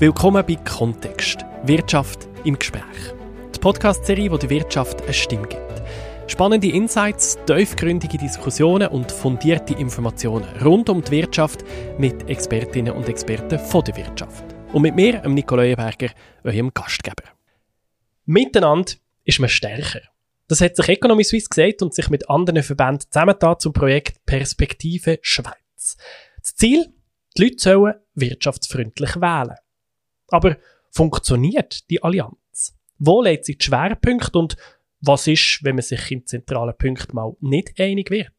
[0.00, 1.44] Willkommen bei Kontext.
[1.64, 2.82] Wirtschaft im Gespräch.
[3.54, 5.82] Die Podcast-Serie, wo der Wirtschaft eine Stimme gibt.
[6.26, 11.66] Spannende Insights, tiefgründige Diskussionen und fundierte Informationen rund um die Wirtschaft
[11.98, 14.42] mit Expertinnen und Experten von der Wirtschaft.
[14.72, 16.08] Und mit mir, Nico Leuenberger,
[16.44, 17.24] eurem Gastgeber.
[18.24, 18.92] Miteinander
[19.24, 20.00] ist man stärker.
[20.48, 25.18] Das hat sich Economy Suisse gesagt und sich mit anderen Verbänden zusammengetan zum Projekt Perspektive
[25.20, 25.98] Schweiz.
[26.40, 26.86] Das Ziel?
[27.36, 29.56] Die Leute sollen wirtschaftsfreundlich wählen.
[30.30, 30.56] Aber
[30.90, 32.76] funktioniert die Allianz?
[32.98, 34.56] Wo legt sie die Schwerpunkte und
[35.00, 38.32] was ist, wenn man sich in zentralen Punkten mal nicht einig wird?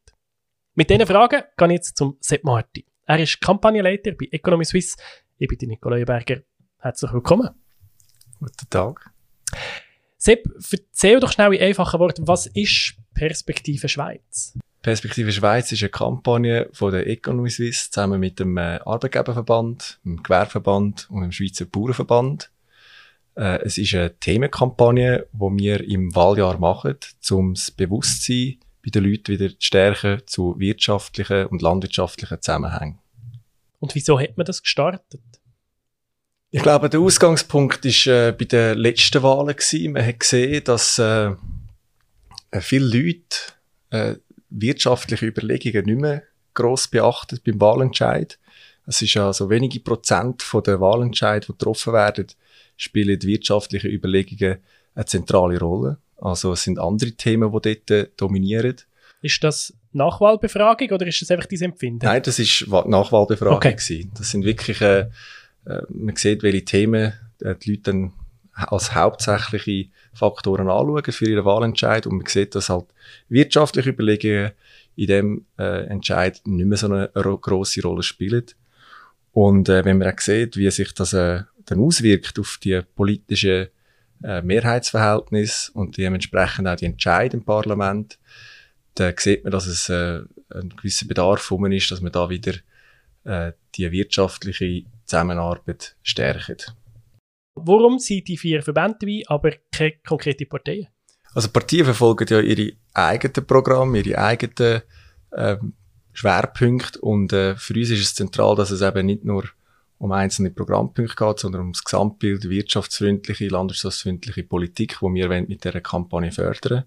[0.74, 2.86] Mit diesen Fragen gehe ich jetzt zum Sepp Marti.
[3.06, 4.96] Er ist Kampagnenleiter bei Economy Suisse.
[5.38, 6.42] Ich bin Nikolai Berger.
[6.78, 7.50] Herzlich willkommen.
[8.38, 9.10] Guten Tag.
[10.16, 14.56] Sepp, erzähl doch schnell in einfachen Worten, was ist Perspektive Schweiz?
[14.82, 20.20] Perspektive Schweiz ist eine Kampagne von der Economy Suisse zusammen mit dem äh, Arbeitgeberverband, dem
[20.20, 22.50] Gewerbeverband und dem Schweizer Bauernverband.
[23.36, 26.96] Äh, es ist eine Themenkampagne, die wir im Wahljahr machen,
[27.30, 32.98] um das Bewusstsein bei den Leuten wieder zu stärken zu wirtschaftlichen und landwirtschaftlichen Zusammenhängen.
[33.78, 35.22] Und wieso hat man das gestartet?
[36.50, 39.92] Ich glaube, der Ausgangspunkt ist äh, bei den letzten Wahlen gewesen.
[39.92, 41.30] Man hat gesehen, dass äh,
[42.60, 43.36] viele Leute
[43.90, 44.16] äh,
[44.52, 46.22] wirtschaftliche Überlegungen nicht mehr
[46.54, 48.38] gross beachtet beim Wahlentscheid.
[48.86, 52.26] Es ist ja so wenige Prozent von der Wahlentscheid, die getroffen werden,
[52.76, 54.58] spielen wirtschaftliche Überlegungen
[54.94, 55.98] eine zentrale Rolle.
[56.20, 58.76] Also es sind andere Themen, die dort dominieren.
[59.22, 62.04] Ist das Nachwahlbefragung oder ist das einfach dein Empfinden?
[62.04, 63.56] Nein, das ist Nachwahlbefragung.
[63.56, 64.08] Okay.
[64.14, 65.08] Das sind wirklich, äh,
[65.64, 68.12] äh, man sieht, welche Themen äh, die Leute dann
[68.54, 72.86] als hauptsächliche Faktoren anschauen für ihren Wahlentscheid und man sieht, dass halt
[73.28, 74.52] wirtschaftliche Überlegungen
[74.96, 78.44] in dem äh, Entscheid nicht mehr so eine große Rolle spielen.
[79.32, 83.70] Und äh, wenn man auch sieht, wie sich das äh, dann auswirkt auf die politische
[84.22, 88.18] äh, Mehrheitsverhältnis und dementsprechend auch die Entscheid im Parlament,
[88.94, 92.52] dann sieht man, dass es äh, ein gewisser Bedarf ist, dass man da wieder
[93.24, 96.74] äh, die wirtschaftliche Zusammenarbeit stärkt.
[97.54, 100.88] Warum sind die vier Verbände dabei, aber keine konkreten Parteien?
[101.34, 104.82] Also Partien verfolgen ja ihre eigenen Programme, ihre eigenen
[105.34, 105.74] ähm,
[106.12, 109.44] Schwerpunkte und äh, für uns ist es zentral, dass es eben nicht nur
[109.98, 115.80] um einzelne Programmpunkte geht, sondern um das Gesamtbild wirtschaftsfreundliche, landwirtschaftsfreundliche Politik, die wir mit dieser
[115.80, 116.84] Kampagne fördern.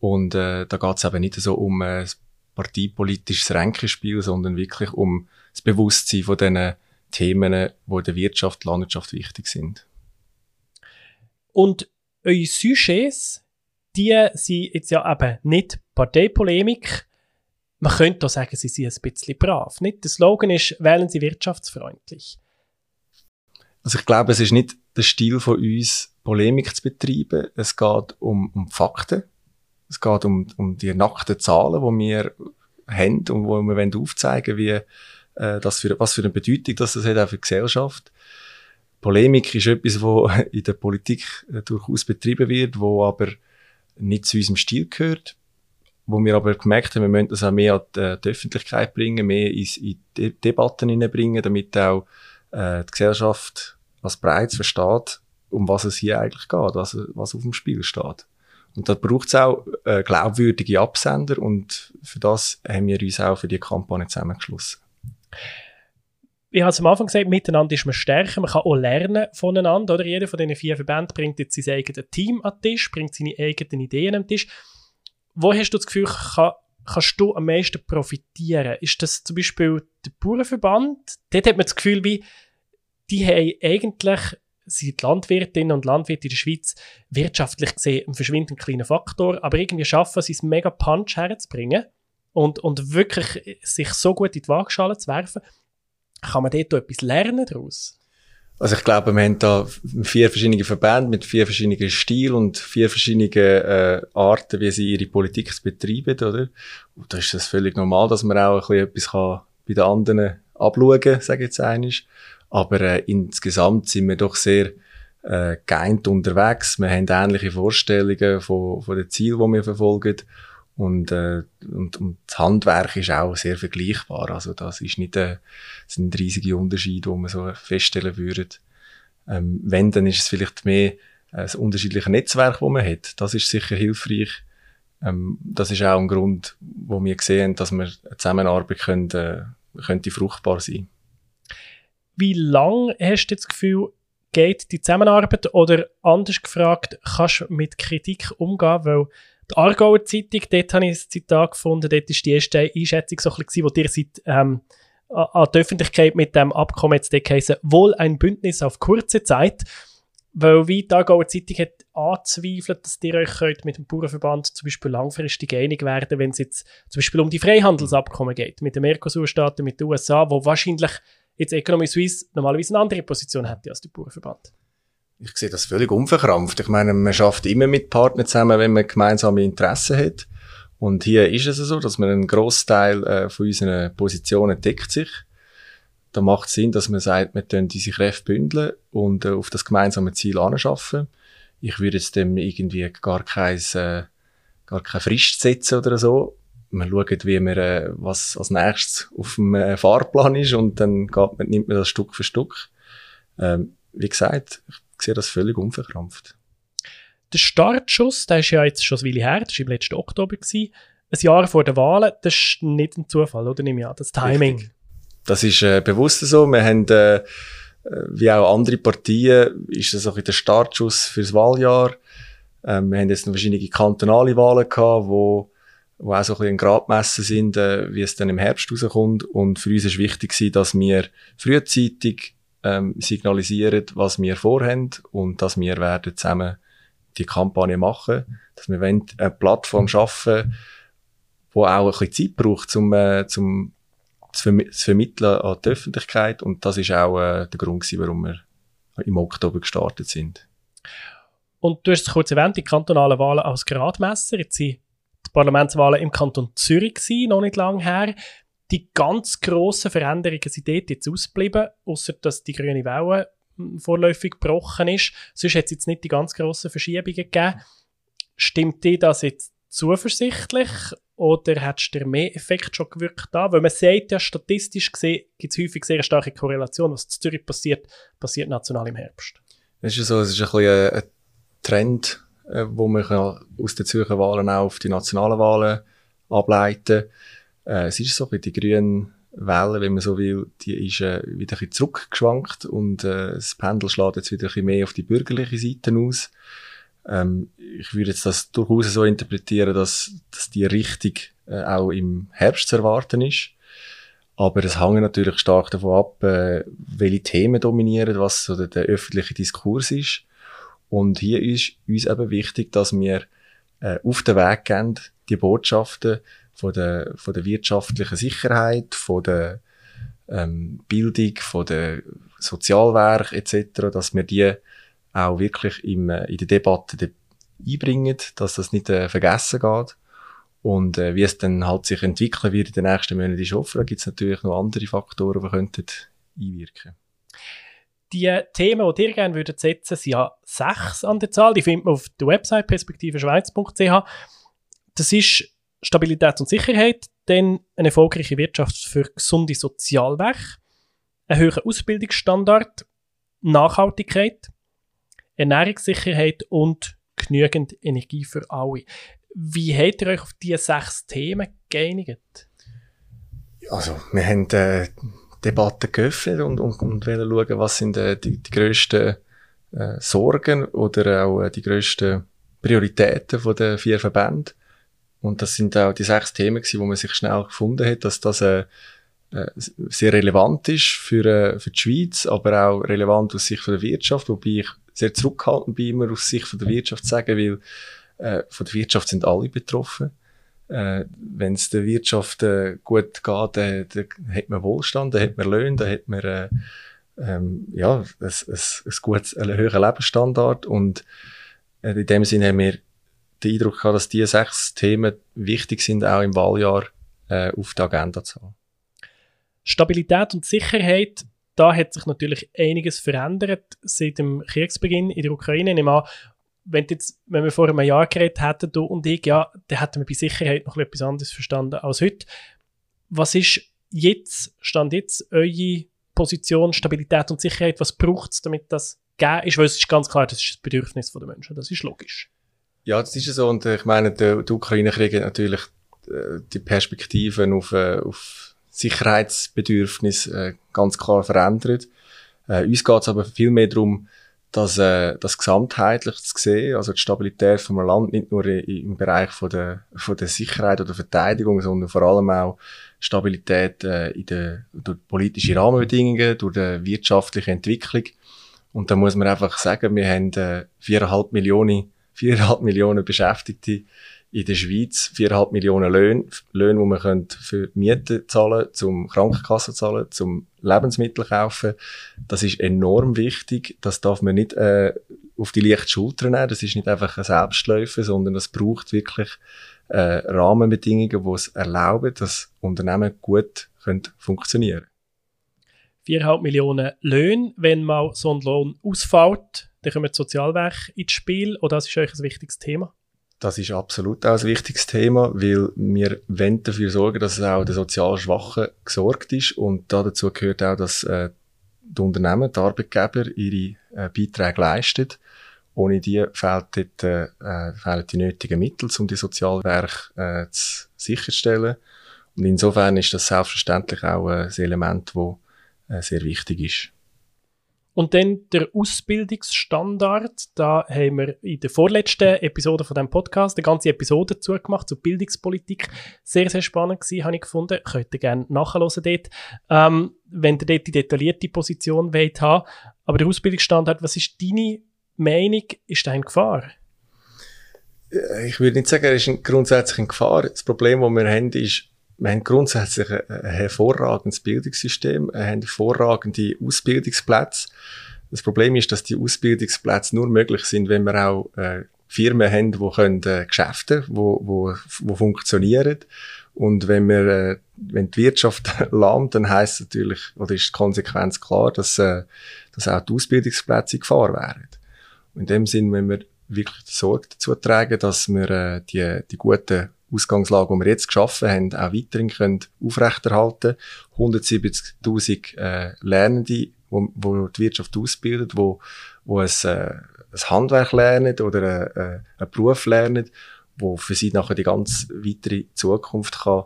[0.00, 2.08] Und äh, da geht es eben nicht so um ein
[2.54, 6.74] parteipolitisches Ränkespiel, sondern wirklich um das Bewusstsein von diesen
[7.10, 9.86] Themen, die in der Wirtschaft, Landwirtschaft wichtig sind.
[11.52, 11.90] Und
[12.24, 13.44] eure Sujets,
[13.96, 17.08] die sind jetzt ja eben nicht Parteipolemik.
[17.80, 19.80] Man könnte auch sagen, sie sind ein bisschen brav.
[19.80, 20.04] Nicht?
[20.04, 22.38] Der Slogan ist, wählen Sie wirtschaftsfreundlich.
[23.82, 27.48] Also ich glaube, es ist nicht der Stil von uns, Polemik zu betreiben.
[27.54, 29.22] Es geht um, um Fakten.
[29.88, 32.34] Es geht um, um die nackten Zahlen, die wir
[32.86, 34.80] haben und wo wir aufzeigen wollen, wie
[35.38, 38.12] äh, das für, was für eine Bedeutung das, das hat auch für die Gesellschaft.
[39.00, 41.22] Polemik ist etwas, wo in der Politik
[41.52, 43.28] äh, durchaus betrieben wird, wo aber
[43.96, 45.36] nicht zu unserem Stil gehört.
[46.06, 48.94] Wo wir aber gemerkt haben, wir müssen das auch mehr an die, äh, die Öffentlichkeit
[48.94, 52.06] bringen, mehr in, in De Debatten hineinbringen, damit auch
[52.50, 55.20] äh, die Gesellschaft als Breites versteht,
[55.50, 58.26] um was es hier eigentlich geht, was, was auf dem Spiel steht.
[58.74, 63.38] Und da braucht es auch äh, glaubwürdige Absender und für das haben wir uns auch
[63.38, 64.78] für die Kampagne zusammengeschlossen
[66.50, 69.94] ich habe es am Anfang gesagt, miteinander ist man stärker, man kann auch lernen voneinander,
[69.94, 70.06] oder?
[70.06, 73.34] Jeder von diesen vier Verbänden bringt jetzt sein eigenes Team an den Tisch, bringt seine
[73.38, 74.48] eigenen Ideen am Tisch.
[75.34, 76.52] Wo hast du das Gefühl, kann,
[76.86, 78.78] kannst du am meisten profitieren?
[78.80, 81.16] Ist das zum Beispiel der Bauernverband?
[81.30, 82.24] Dort hat man das Gefühl, wie,
[83.10, 84.20] die haben eigentlich,
[84.64, 86.74] sind Landwirtinnen und Landwirte in der Schweiz
[87.10, 91.84] wirtschaftlich gesehen ein verschwindend kleiner Faktor, aber irgendwie schaffen sie es, mega Punch herzubringen
[92.32, 95.42] und, und wirklich sich so gut in die Waagschale zu werfen,
[96.20, 97.98] kann man dort etwas lernen daraus?
[98.60, 99.66] Also ich glaube, wir haben da
[100.02, 105.06] vier verschiedene Verbände mit vier verschiedenen Stilen und vier verschiedenen äh, Arten, wie sie ihre
[105.06, 106.48] Politik betreiben, oder?
[106.96, 109.84] Und da ist es völlig normal, dass man auch ein bisschen etwas kann bei den
[109.84, 111.90] anderen abschauen sage ich jetzt einmal.
[112.50, 114.72] Aber äh, insgesamt sind wir doch sehr
[115.22, 116.80] äh, geeint unterwegs.
[116.80, 120.16] Wir haben ähnliche Vorstellungen von, von den Zielen, die wir verfolgen.
[120.78, 124.30] Und, äh, und, und das Handwerk ist auch sehr vergleichbar.
[124.30, 125.38] Also das ist nicht ein,
[125.86, 128.46] das sind riesige Unterschiede, die man so feststellen würde.
[129.26, 130.92] Ähm, wenn, dann ist es vielleicht mehr
[131.32, 133.20] ein unterschiedliches Netzwerk, das man hat.
[133.20, 134.30] Das ist sicher hilfreich.
[135.02, 139.42] Ähm, das ist auch ein Grund, wo wir sehen, dass wir eine Zusammenarbeit können, äh,
[139.84, 140.88] könnte fruchtbar sein.
[142.14, 143.88] Wie lange hast du das Gefühl,
[144.30, 145.52] geht die Zusammenarbeit?
[145.52, 148.84] Oder anders gefragt, kannst du mit Kritik umgehen?
[148.84, 149.06] Weil
[149.50, 153.30] die Aargauer Zeitung, dort habe ich ein Zitat gefunden, dort ist die erste Einschätzung so
[153.30, 154.60] ein wo dir seit ähm,
[155.08, 159.62] an die Öffentlichkeit mit dem Abkommen jetzt geheißen, wohl ein Bündnis auf kurze Zeit,
[160.34, 164.66] weil wie die Aargauer Zeitung hat anzweifelt, dass ihr euch könnt mit dem Bauernverband zum
[164.66, 168.82] Beispiel langfristig einig werden, wenn es jetzt zum Beispiel um die Freihandelsabkommen geht, mit den
[168.82, 170.92] Mercosur-Staaten, mit den USA, wo wahrscheinlich
[171.36, 174.52] jetzt Economy Suisse normalerweise eine andere Position hätte als der Bauernverband.
[175.20, 176.60] Ich sehe das völlig unverkrampft.
[176.60, 180.28] Ich meine, man schafft immer mit Partnern zusammen, wenn man gemeinsame Interessen hat.
[180.78, 185.10] Und hier ist es so, dass man einen Großteil äh, von unseren Positionen deckt sich.
[186.12, 189.50] Da macht es Sinn, dass man sagt, wir können diese Kräfte bündeln und äh, auf
[189.50, 191.08] das gemeinsame Ziel anschaffen.
[191.60, 194.04] Ich würde jetzt dem irgendwie gar kein, äh,
[194.66, 196.36] gar keine Frist setzen oder so.
[196.70, 201.08] Man schaut, wie man, äh, was als nächstes auf dem äh, Fahrplan ist und dann
[201.08, 202.68] geht man, nimmt man das Stück für Stück.
[203.38, 206.34] Ähm, wie gesagt, ich sehe das völlig unverkrampft.
[207.32, 210.36] Der Startschuss, der ist ja jetzt schon ein Weile her, das war im letzten Oktober,
[210.36, 210.72] gewesen,
[211.10, 214.12] ein Jahr vor der Wahlen, das ist nicht ein Zufall, oder nehme ich an, das
[214.12, 214.56] Timing.
[214.56, 214.74] Richtig.
[215.28, 216.46] Das ist äh, bewusst so.
[216.46, 217.22] Wir haben, äh,
[218.08, 221.94] wie auch andere Partien, ist das auch der Startschuss fürs Wahljahr.
[222.64, 225.52] Ähm, wir haben jetzt noch verschiedene kantonale Wahlen gehabt, wo,
[225.98, 229.22] wo auch so ein bisschen ein Gradmesser sind, äh, wie es dann im Herbst rauskommt.
[229.24, 231.04] Und für uns ist wichtig gewesen, dass wir
[231.36, 236.56] frühzeitig ähm, signalisieren, was wir vorhaben und dass wir werden zusammen
[237.16, 240.54] die Kampagne machen, dass wir wollen eine Plattform schaffen,
[241.52, 243.72] wo auch ein bisschen Zeit braucht, zum, äh, zum
[244.32, 248.00] zu, verm zu vermitteln an die Öffentlichkeit und das ist auch äh, der Grund gewesen,
[248.00, 248.40] warum wir
[249.04, 250.48] im Oktober gestartet sind.
[251.60, 254.38] Und du hast es kurz erwähnt, die kantonalen Wahlen als Gradmesser.
[254.38, 254.78] Jetzt sind
[255.26, 258.14] die Parlamentswahlen im Kanton Zürich gewesen, noch nicht lange her
[258.70, 264.32] die ganz grossen Veränderungen sind dort jetzt ausgeblieben, außer dass die grüne Welle hm, vorläufig
[264.32, 265.12] gebrochen ist.
[265.34, 267.60] Sonst hat es jetzt nicht die ganz grossen Verschiebungen gegeben.
[268.36, 270.70] Stimmt dir das jetzt zuversichtlich
[271.16, 273.50] oder hat der mehr Effekt schon gewirkt da?
[273.50, 276.92] Weil man sieht ja, statistisch gesehen gibt es häufig sehr starke Korrelation.
[276.92, 277.86] Was in Zürich passiert,
[278.20, 279.40] passiert national im Herbst.
[279.80, 281.02] Es ist so, es ist ein bisschen ein
[281.62, 285.80] Trend, äh, wo man aus den Zürcher Wahlen auch auf die nationalen Wahlen
[286.28, 287.10] ableiten kann
[287.68, 291.56] äh, es ist so die grüne Welle, wenn man so will, die ist äh, wieder
[291.56, 295.02] ein bisschen zurückgeschwankt und äh, das Pendel schlägt jetzt wieder ein bisschen mehr auf die
[295.02, 296.30] bürgerliche Seite aus.
[297.06, 301.12] Ähm, ich würde jetzt das durchaus so interpretieren, dass, dass die Richtung
[301.46, 303.50] äh, auch im Herbst zu erwarten ist.
[304.36, 308.84] Aber es hängt natürlich stark davon ab, äh, welche Themen dominieren, was so der, der
[308.84, 310.22] öffentliche Diskurs ist.
[310.88, 313.24] Und hier ist uns eben wichtig, dass wir
[313.80, 314.98] äh, auf den Weg gehen,
[315.28, 316.20] die Botschaften
[316.58, 319.60] von der, von der wirtschaftlichen Sicherheit, von der
[320.28, 322.02] ähm, Bildung, von der
[322.40, 324.54] Sozialwerk etc., dass wir die
[325.12, 327.10] auch wirklich im, äh, in der Debatte de
[327.64, 329.96] einbringen, dass das nicht äh, vergessen geht.
[330.62, 333.78] Und äh, wie es dann halt sich entwickeln wird in den nächsten Monaten, ist offen.
[333.78, 335.86] Da gibt es natürlich noch andere Faktoren, die könnten
[336.40, 336.96] einwirken
[338.12, 341.54] Die Themen, die ihr gerne würdet setzen, sind ja sechs an der Zahl.
[341.54, 344.04] Die findet man auf der Website perspektiveschweiz.ch.
[344.94, 350.56] Das ist Stabilität und Sicherheit, dann eine erfolgreiche Wirtschaft für gesunde Sozialwerke,
[351.28, 352.86] ein höherer Ausbildungsstandard,
[353.40, 354.48] Nachhaltigkeit,
[355.36, 358.84] Ernährungssicherheit und genügend Energie für alle.
[359.34, 362.48] Wie habt ihr euch auf diese sechs Themen geeinigt?
[363.70, 364.88] Also, wir haben äh,
[365.44, 369.16] Debatten geöffnet und, und, und wollen schauen, was sind äh, die, die grössten
[369.72, 372.24] äh, Sorgen oder auch äh, die grössten
[372.62, 374.54] Prioritäten den vier Verbänden.
[375.20, 378.20] Und das sind auch die sechs Themen gewesen, wo man sich schnell gefunden hat, dass
[378.20, 378.64] das äh,
[379.30, 383.74] äh, sehr relevant ist für, äh, für die Schweiz, aber auch relevant aus Sicht von
[383.74, 387.60] der Wirtschaft, wobei ich sehr zurückhaltend bin, immer aus Sicht von der Wirtschaft sagen, weil
[388.18, 390.12] äh, von der Wirtschaft sind alle betroffen.
[390.68, 395.36] Äh, Wenn es der Wirtschaft äh, gut geht, dann, dann hat man Wohlstand, dann hat
[395.36, 396.48] man Löhne, dann hat man äh,
[397.18, 401.04] ähm, ja, ein, ein, ein gutes, einen höheren Lebensstandard und
[401.82, 402.78] äh, in dem Sinne haben wir
[403.42, 406.84] den Eindruck gehabt, dass diese sechs Themen wichtig sind, auch im Wahljahr
[407.28, 408.54] äh, auf die Agenda zu haben.
[409.64, 415.70] Stabilität und Sicherheit, da hat sich natürlich einiges verändert seit dem Kriegsbeginn in der Ukraine.
[415.70, 416.04] Ich nehme an,
[416.64, 420.00] wenn, jetzt, wenn wir vor einem Jahr geredet hätten, du und ich, ja, dann hätten
[420.00, 422.26] wir bei Sicherheit noch etwas anderes verstanden als heute.
[423.08, 427.80] Was ist jetzt, stand jetzt, eure Position, Stabilität und Sicherheit?
[427.80, 429.58] Was braucht es, damit das gegeben ist?
[429.58, 432.30] Weil es ist ganz klar, das ist das Bedürfnis der Menschen, das ist logisch.
[432.88, 433.50] Ja, das ist so.
[433.50, 435.60] Und ich meine, der, der Ukraine-Krieg hat natürlich
[436.06, 441.86] äh, die Perspektiven auf, äh, auf Sicherheitsbedürfnis äh, ganz klar verändert.
[442.46, 444.08] Uns geht es aber viel mehr darum,
[444.52, 449.32] dass, das gesamtheitlich zu sehen, also die Stabilität von einem Land nicht nur im Bereich
[449.32, 452.56] von der, von der Sicherheit oder Verteidigung, sondern vor allem auch
[453.00, 458.04] Stabilität in der, durch politische Rahmenbedingungen, durch die wirtschaftliche Entwicklung.
[458.72, 460.30] Und da muss man einfach sagen, wir haben
[460.78, 463.82] viereinhalb Millionen, viereinhalb Millionen Beschäftigte
[464.32, 470.06] in der Schweiz, viereinhalb Millionen Löhne, Löhne, die man für Mieten zahlen, zum Krankenkassen zahlen,
[470.10, 471.74] zum Lebensmittel kaufen.
[472.26, 473.78] Das ist enorm wichtig.
[473.80, 474.94] Das darf man nicht äh,
[475.36, 476.48] auf die leichte Schulter nehmen.
[476.48, 479.30] Das ist nicht einfach ein Selbstläufer, sondern das braucht wirklich
[479.86, 484.86] äh, Rahmenbedingungen, die es erlauben, dass Unternehmen gut können funktionieren
[486.08, 486.22] können.
[486.22, 491.56] 4,5 Millionen Löhne, wenn mal so ein Lohn ausfällt, dann kommen die Sozialwerke ins Spiel
[491.56, 492.94] oder das ist euch ein wichtiges Thema?
[493.40, 497.74] Das ist absolut auch ein wichtiges Thema, weil wir dafür sorgen, dass es auch den
[497.74, 499.52] sozial Schwachen gesorgt ist.
[499.52, 501.30] Und dazu gehört auch, dass äh,
[501.82, 505.08] die Unternehmen, die Arbeitgeber ihre äh, Beiträge leisten.
[505.74, 510.88] Ohne die fehlt dort, äh, äh fehlen die nötigen Mittel, um die Sozialwerke äh, zu
[510.96, 511.76] sicherstellen.
[512.36, 516.97] Und insofern ist das selbstverständlich auch ein Element, das äh, sehr wichtig ist.
[517.98, 520.56] Und dann der Ausbildungsstandard.
[520.56, 524.88] Da haben wir in der vorletzten Episode von dem Podcast eine ganze Episode dazu gemacht
[524.88, 525.88] zur Bildungspolitik.
[526.22, 527.80] Sehr, sehr spannend gewesen, habe ich gefunden.
[527.82, 529.30] Könnt ihr gerne nachhören dort,
[529.68, 532.68] ähm, wenn ihr dort die detaillierte Position wollt haben.
[533.04, 534.78] Aber der Ausbildungsstandard, was ist deine
[535.16, 535.64] Meinung?
[535.88, 536.70] Ist da in Gefahr?
[538.46, 540.42] Ich würde nicht sagen, er ist grundsätzlich in Gefahr.
[540.42, 541.88] Das Problem, das wir haben, ist,
[542.18, 547.68] wir haben grundsätzlich ein, hervorragendes Bildungssystem, wir haben hervorragende Ausbildungsplätze.
[548.30, 552.72] Das Problem ist, dass die Ausbildungsplätze nur möglich sind, wenn wir auch äh, Firmen haben,
[552.72, 555.98] die können, äh, Geschäfte, wo, wo, wo funktionieren.
[556.54, 561.40] Und wenn wir, äh, wenn die Wirtschaft lahmt, dann heißt natürlich, oder ist die Konsequenz
[561.40, 562.24] klar, dass, äh,
[562.74, 564.68] dass auch die Ausbildungsplätze in Gefahr wären.
[565.34, 569.36] Und in dem Sinn, wenn wir wirklich Sorge dazu tragen, dass wir äh, die, die
[569.36, 573.76] guten Ausgangslage, die wir jetzt geschaffen haben, auch weiterhin können aufrechterhalten
[574.16, 578.80] 170.000 äh, Lernende, wo, wo die Wirtschaft ausbildet, wo,
[579.24, 579.94] wo ein, äh,
[580.32, 583.30] ein Handwerk lernen oder äh, einen Beruf lernen,
[583.76, 586.64] wo für sie nachher die ganz weitere Zukunft kann,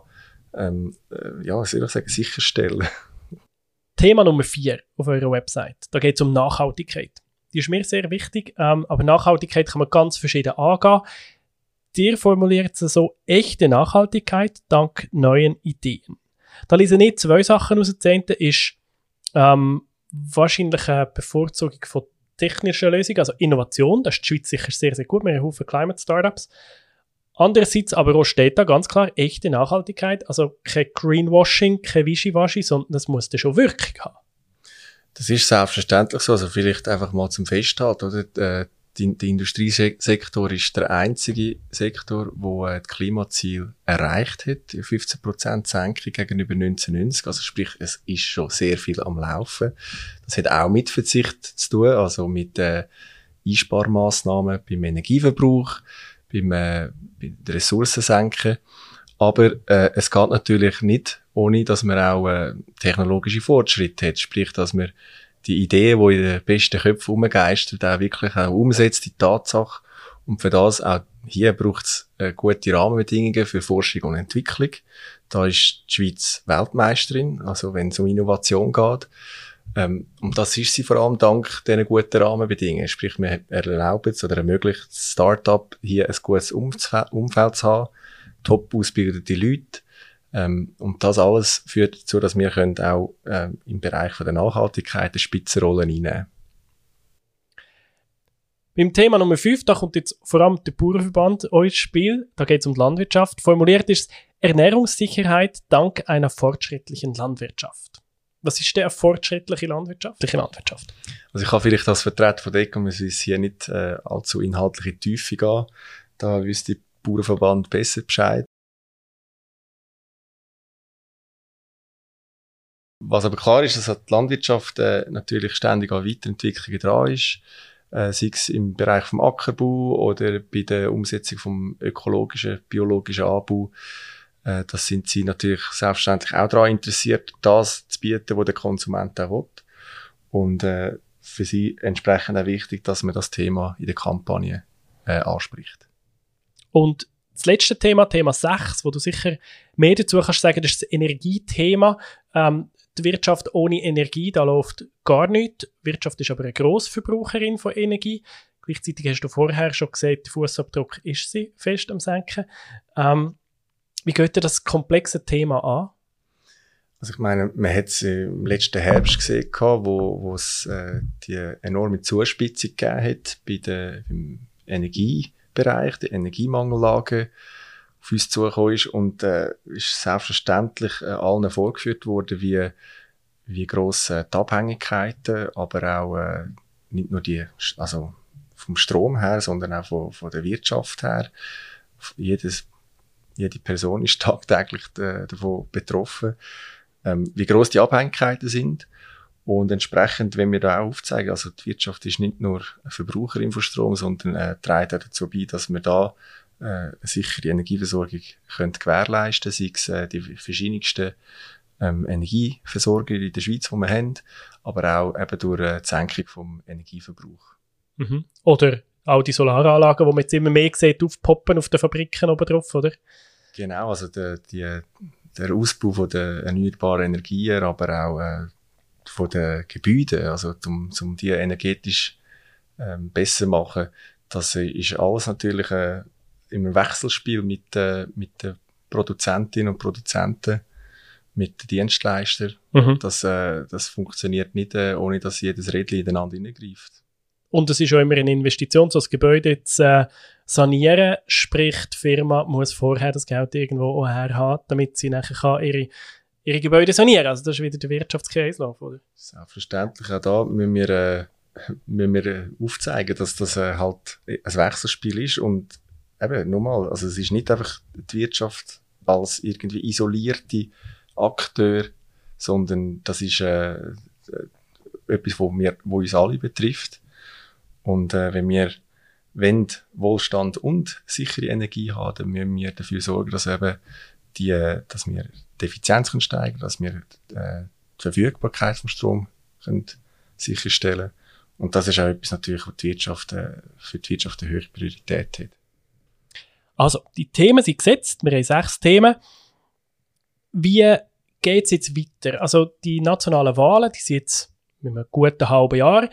[0.55, 2.87] ähm, äh, ja, soll ich sagen, sicherstellen.
[3.95, 5.77] Thema Nummer vier auf eurer Website.
[5.91, 7.11] Da geht es um Nachhaltigkeit.
[7.53, 11.01] Die ist mir sehr wichtig, ähm, aber Nachhaltigkeit kann man ganz verschieden angehen
[11.95, 16.17] dir formuliert sie so echte Nachhaltigkeit dank neuen Ideen.
[16.67, 17.95] Da lese ich zwei Sachen aus.
[17.97, 18.73] Das eine ist
[19.33, 22.03] ähm, wahrscheinlich eine Bevorzugung von
[22.37, 24.03] technischen Lösungen, also Innovation.
[24.03, 25.23] Das ist die Schweiz sicher sehr, sehr gut.
[25.23, 26.49] Wir haben Haufen Climate Startups.
[27.35, 32.91] Andererseits aber auch steht da ganz klar echte Nachhaltigkeit, also kein Greenwashing, kein Wischiwaschi, sondern
[32.91, 34.17] das muss da schon Wirkung haben.
[35.15, 36.33] Das ist selbstverständlich so.
[36.33, 38.67] Also vielleicht einfach mal zum Festhalten, oder?
[38.97, 46.13] Die, der Industriesektor ist der einzige Sektor, wo äh, das Klimaziel erreicht hat, 15% Senkung
[46.13, 47.25] gegenüber 1990.
[47.25, 49.71] Also sprich, es ist schon sehr viel am Laufen.
[50.25, 52.83] Das hat auch mit Verzicht zu tun, also mit äh,
[53.47, 55.81] Einsparmaßnahmen beim Energieverbrauch,
[56.31, 58.57] beim äh, bei der Ressourcensenken.
[59.17, 64.19] Aber äh, es geht natürlich nicht, ohne dass man auch äh, technologische Fortschritte hat.
[64.19, 64.91] Sprich, dass man
[65.45, 69.81] die Ideen, die in den besten Köpfen rumgeistern, auch wirklich auch umsetzt, die Tatsache.
[70.25, 74.69] Und für das auch hier braucht es äh, gute Rahmenbedingungen für Forschung und Entwicklung.
[75.29, 79.07] Da ist die Schweiz Weltmeisterin, also wenn es um Innovation geht.
[79.75, 82.87] Ähm, und das ist sie vor allem dank diesen guten Rahmenbedingungen.
[82.87, 87.89] Sprich, wir erlauben es oder ermöglicht Start-up hier ein gutes Umfeld zu haben,
[88.43, 89.81] top ausgebildete Leute,
[90.33, 94.33] ähm, und das alles führt dazu, dass wir können auch ähm, im Bereich von der
[94.33, 96.27] Nachhaltigkeit eine Spitzenrolle einnehmen
[98.75, 102.27] beim Thema Nummer 5, da kommt jetzt vor allem der Bauernverband ins Spiel.
[102.35, 103.41] Da geht es um die Landwirtschaft.
[103.41, 104.09] Formuliert ist
[104.41, 108.01] Ernährungssicherheit dank einer fortschrittlichen Landwirtschaft.
[108.41, 110.19] Was ist der fortschrittliche Landwirtschaft?
[110.37, 110.93] Landwirtschaft?
[111.31, 115.37] Also ich kann vielleicht als Vertreter von der ECOMIS hier nicht äh, allzu inhaltliche Tiefe
[115.37, 115.65] gehen.
[116.17, 118.45] Da wüsste der Bauernverband besser Bescheid.
[123.05, 127.39] Was aber klar ist, dass die Landwirtschaft äh, natürlich ständig an Weiterentwicklungen dran ist,
[127.91, 133.71] äh, sei es im Bereich vom Ackerbau oder bei der Umsetzung vom ökologischen, biologischen Anbau.
[134.45, 139.19] Äh, das sind sie natürlich selbstverständlich auch daran interessiert, das zu bieten, was der Konsument
[139.19, 139.49] auch will.
[140.31, 144.63] Und äh, für sie entsprechend auch wichtig, dass man das Thema in der Kampagne
[145.05, 145.89] anspricht.
[146.71, 149.37] Und das letzte Thema, Thema 6, wo du sicher
[149.75, 151.97] mehr dazu kannst sagen, das ist das Energiethema.
[152.33, 155.67] Ähm, die Wirtschaft ohne Energie, da läuft gar nichts.
[155.81, 158.23] Die Wirtschaft ist aber eine Grossverbraucherin von Energie.
[158.61, 162.45] Gleichzeitig hast du vorher schon gesagt, der Fußabdruck ist sie fest am Senken.
[162.95, 163.35] Ähm,
[164.05, 165.89] wie geht dir das komplexe Thema an?
[166.99, 171.35] Also ich meine, man hat es im letzten Herbst gesehen, wo, wo es äh, die
[171.61, 177.29] enorme Zuspitzung gegeben hat bei der, im Energiebereich, der Energiemangellage
[178.03, 182.69] auf uns zugekommen ist und äh, ist selbstverständlich äh, allen vorgeführt worden, wie,
[183.45, 186.45] wie gross äh, die Abhängigkeiten, aber auch äh,
[186.89, 187.45] nicht nur die,
[187.77, 188.13] also
[188.55, 191.31] vom Strom her, sondern auch von, von der Wirtschaft her.
[192.17, 192.67] Jedes,
[193.37, 196.35] jede Person ist tagtäglich äh, davon betroffen
[197.05, 198.87] ähm, wie groß die Abhängigkeiten sind.
[199.45, 203.51] Und entsprechend, wenn wir da auch aufzeigen, also die Wirtschaft ist nicht nur eine Verbraucherin
[203.51, 206.13] von Strom, sondern äh, trägt auch dazu bei, dass wir da
[206.63, 208.21] äh, eine sichere Energieversorgung
[208.55, 211.13] können gewährleisten sei es äh, die verschiedensten
[211.81, 214.13] ähm, Energieversorger in der Schweiz, die wir haben,
[214.63, 217.55] aber auch eben durch äh, die Senkung vom Energieverbrauch.
[217.97, 218.25] Mhm.
[218.43, 222.45] Oder auch die Solaranlagen, die man jetzt immer mehr sieht, aufpoppen auf den Fabriken oben
[222.45, 222.91] drauf, oder?
[223.55, 224.79] Genau, also die, die
[225.37, 228.47] der Ausbau von der erneuerbaren Energien, aber auch äh,
[229.05, 232.17] von den Gebäuden, also um, um die energetisch
[232.79, 233.89] ähm, besser machen,
[234.29, 236.03] das ist alles natürlich äh,
[236.53, 238.55] im Wechselspiel mit, äh, mit den
[238.89, 240.61] Produzentinnen und Produzenten,
[241.35, 242.53] mit den Dienstleistern.
[242.71, 242.99] Mhm.
[242.99, 247.03] Das, äh, das funktioniert nicht, äh, ohne dass jedes Rädchen ineinander hineingreift.
[247.49, 250.05] Und es ist auch immer eine Investition, so das Gebäude zu äh,
[250.45, 251.17] sanieren.
[251.27, 255.87] Sprich, die Firma muss vorher das Geld irgendwo auch haben, damit sie nachher kann ihre,
[256.43, 258.99] ihre Gebäude sanieren Also das ist wieder der Wirtschaftskreislauf, oder?
[259.13, 260.11] Selbstverständlich.
[260.11, 261.25] Auch da müssen wir, äh,
[261.85, 265.37] müssen wir äh, aufzeigen, dass das äh, halt ein Wechselspiel ist.
[265.37, 265.79] Und
[266.23, 270.67] eben, nochmal, also es ist nicht einfach die Wirtschaft als irgendwie isolierte
[271.15, 271.85] Akteur,
[272.37, 273.93] sondern das ist äh, äh
[275.07, 277.01] etwas, wo, wir, wo uns alle betrifft.
[277.83, 278.71] Und äh, wenn wir
[279.33, 283.77] wenn Wohlstand und sichere Energie haben, dann müssen wir dafür sorgen, dass eben
[284.37, 285.27] die, dass wir
[285.59, 287.01] die Effizienz können steigern, dass wir
[287.33, 287.63] äh,
[287.99, 289.27] die Verfügbarkeit vom Strom
[289.63, 289.85] können
[290.37, 291.11] sicherstellen.
[291.57, 294.67] Und das ist auch etwas natürlich, was die Wirtschaft, äh, für die Wirtschaft eine höhere
[294.71, 295.49] Priorität hat.
[296.75, 298.23] Also, die Themen sind gesetzt.
[298.23, 299.15] Wir haben sechs Themen.
[300.51, 300.95] Wie
[301.41, 302.41] geht es jetzt weiter?
[302.41, 306.09] Also, die nationalen Wahlen, die sind jetzt mit einem guten halben Jahr.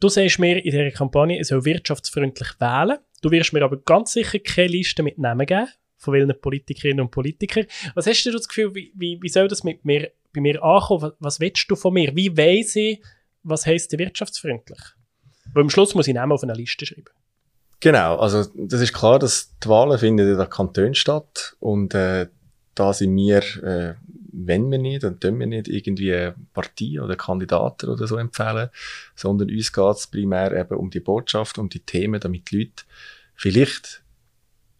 [0.00, 2.98] Du sagst mir in dieser Kampagne, es soll wirtschaftsfreundlich wählen.
[3.20, 7.10] Du wirst mir aber ganz sicher keine Liste mit Namen geben, von welchen Politikerinnen und
[7.10, 7.66] Politikern.
[7.94, 11.02] Was hast du das Gefühl, wie, wie, wie soll das mit mir, bei mir ankommen?
[11.02, 12.14] Was, was willst du von mir?
[12.14, 13.02] Wie weiss ich,
[13.42, 14.78] was heisst wirtschaftsfreundlich?
[15.52, 17.10] Weil am Schluss muss ich Namen auf einer Liste schreiben.
[17.80, 22.26] Genau, also das ist klar, dass die Wahlen finden in der Kanton statt und äh,
[22.74, 23.94] da sind wir äh,
[24.46, 28.70] wenn wir nicht, dann tun wir nicht irgendwie Partei oder Kandidaten oder so empfehlen,
[29.14, 32.84] sondern uns geht es primär eben um die Botschaft, um die Themen, damit die Leute
[33.34, 34.02] vielleicht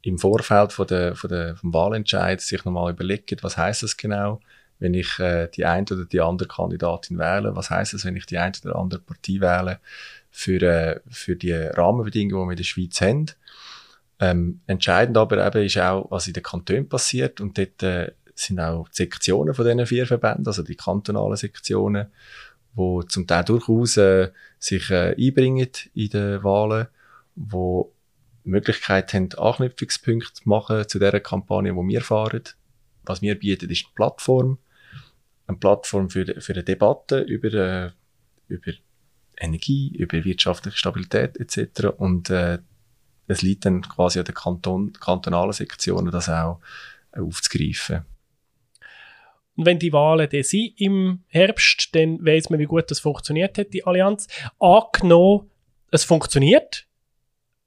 [0.02, 4.40] im Vorfeld von der, von der, vom Wahlentscheid sich nochmal überlegen, was heißt das genau,
[4.78, 8.26] wenn ich äh, die eine oder die andere Kandidatin wähle, was heißt es, wenn ich
[8.26, 9.80] die eine oder andere Partei wähle,
[10.31, 13.27] für, äh, für die Rahmenbedingungen, die wir in der Schweiz haben.
[14.21, 18.61] Ähm, entscheidend aber eben ist auch, was in den Kantonen passiert und dort äh, sind
[18.61, 22.09] auch die Sektionen von diesen vier Verbänden, also die kantonalen Sektionen,
[22.75, 26.88] wo zum Teil durchaus äh, sich äh, einbringen in den Wahlen,
[27.35, 27.93] wo
[28.45, 32.45] Möglichkeit haben, Anknüpfungspunkte zu machen zu dieser Kampagne, die wir fahren.
[33.05, 34.59] Was wir bieten, ist eine Plattform.
[35.47, 37.91] Eine Plattform für, für eine Debatte über, äh,
[38.49, 38.73] über
[39.40, 41.88] Energie, über wirtschaftliche Stabilität etc.
[41.96, 42.59] Und äh,
[43.27, 46.61] es liegt dann quasi an den Kanton, kantonalen Sektionen, das auch
[47.12, 48.05] äh, aufzugreifen.
[49.57, 53.59] Und wenn die Wahlen dann sind im Herbst, dann weiß man, wie gut das funktioniert
[53.59, 54.29] hat, die Allianz.
[54.61, 55.51] Angenommen,
[55.90, 56.88] es funktioniert.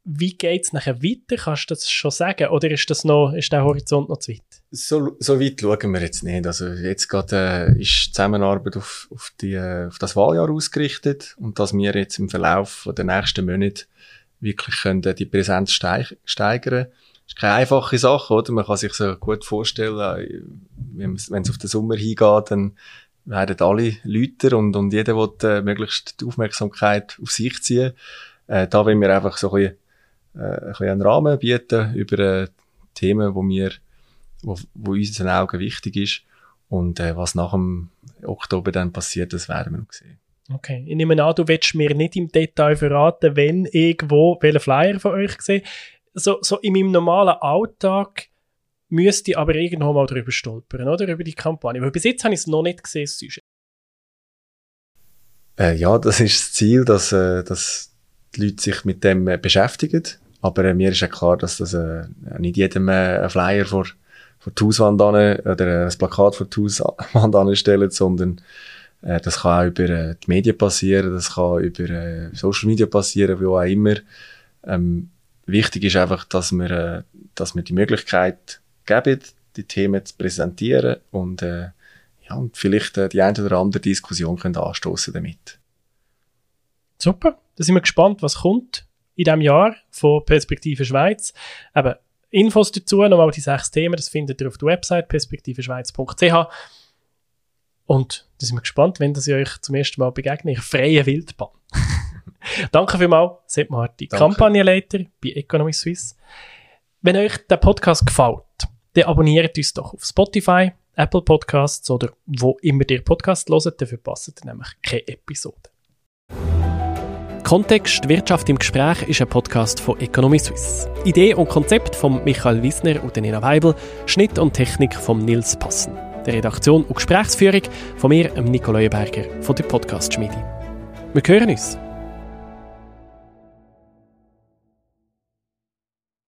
[0.03, 1.35] Wie geht es nachher weiter?
[1.41, 2.47] Kannst du das schon sagen?
[2.49, 4.41] Oder ist, das noch, ist der Horizont noch zu weit?
[4.71, 6.47] So, so weit schauen wir jetzt nicht.
[6.47, 11.35] Also jetzt gerade äh, ist die Zusammenarbeit auf, auf, die, äh, auf das Wahljahr ausgerichtet
[11.37, 13.85] und dass wir jetzt im Verlauf der nächsten Monate
[14.39, 16.91] wirklich können, die Präsenz steig steigern können
[17.31, 18.51] ist keine einfache Sache, oder?
[18.51, 22.73] Man kann sich so gut vorstellen, wenn es auf den Sommer hingeht, dann
[23.23, 27.93] werden alle Leute und, und jeder will äh, möglichst die Aufmerksamkeit auf sich ziehen.
[28.47, 29.77] Äh, da wollen wir einfach so ein bisschen,
[30.35, 32.47] äh, ein einen Rahmen bieten über äh,
[32.93, 33.71] Themen, wo wir,
[34.43, 36.21] wo, wo uns in den Augen wichtig ist.
[36.69, 37.89] Und äh, was nach dem
[38.23, 40.17] Oktober dann passiert, das werden wir noch sehen.
[40.53, 44.99] Okay, ich nehme an, du willst mir nicht im Detail verraten, wenn irgendwo welchen Flyer
[44.99, 45.63] von euch sehe
[46.13, 48.27] so, so in meinem normalen Alltag
[48.89, 51.07] müsste ich aber irgendwo mal drüber stolpern, oder?
[51.07, 51.81] Über die Kampagne.
[51.81, 53.07] Weil bis jetzt habe ich es noch nicht gesehen,
[55.59, 57.90] Äh, ja, das ist das Ziel, dass, äh, dass
[58.35, 60.03] die Leute sich mit dem äh, beschäftigen.
[60.41, 62.03] Aber äh, mir ist ja klar, dass das äh,
[62.39, 63.85] nicht jedem äh, ein Flyer vor,
[64.39, 68.41] vor die Hauswand an, oder ein Plakat vor die Hauswand anstellen, sondern
[69.01, 72.85] äh, das kann auch über äh, die Medien passieren, das kann über äh, Social Media
[72.85, 73.95] passieren, wie auch immer.
[74.63, 75.09] Ähm,
[75.45, 77.03] wichtig ist einfach, dass wir, äh,
[77.35, 79.19] dass wir die Möglichkeit geben,
[79.55, 81.69] die Themen zu präsentieren und, äh,
[82.27, 85.59] ja, und vielleicht äh, die eine oder andere Diskussion können anstoßen damit.
[86.97, 91.31] Super, da sind wir gespannt, was kommt in diesem Jahr von Perspektive Schweiz.
[91.75, 91.93] Eben,
[92.31, 96.33] Infos dazu, nochmal die sechs Themen, das findet ihr auf der Website perspektiveschweiz.ch.
[97.85, 101.05] Und da sind wir gespannt, wenn das ihr euch zum ersten Mal begegnet, in freien
[101.05, 101.49] Wildbahn.
[102.71, 106.15] Danke vielmals, Sepp Marti, Kampagnenleiter bei Economy Suisse.
[107.03, 108.41] Wenn euch der Podcast gefällt,
[108.93, 113.87] dann abonniert uns doch auf Spotify, Apple Podcasts oder wo immer ihr Podcast hört, dann
[113.87, 115.70] verpasst ihr nämlich keine Episode.
[117.51, 120.89] Kontext Wirtschaft im Gespräch ist ein Podcast von Economy Suisse.
[121.03, 125.97] Idee und Konzept von Michael Wiesner und Nina Weibel, Schnitt und Technik von Nils Passen.
[126.25, 127.63] Der Redaktion und Gesprächsführung
[127.97, 130.41] von mir, Nico Leuenberger von der Podcast Schmiede.
[131.13, 131.77] Wir hören uns.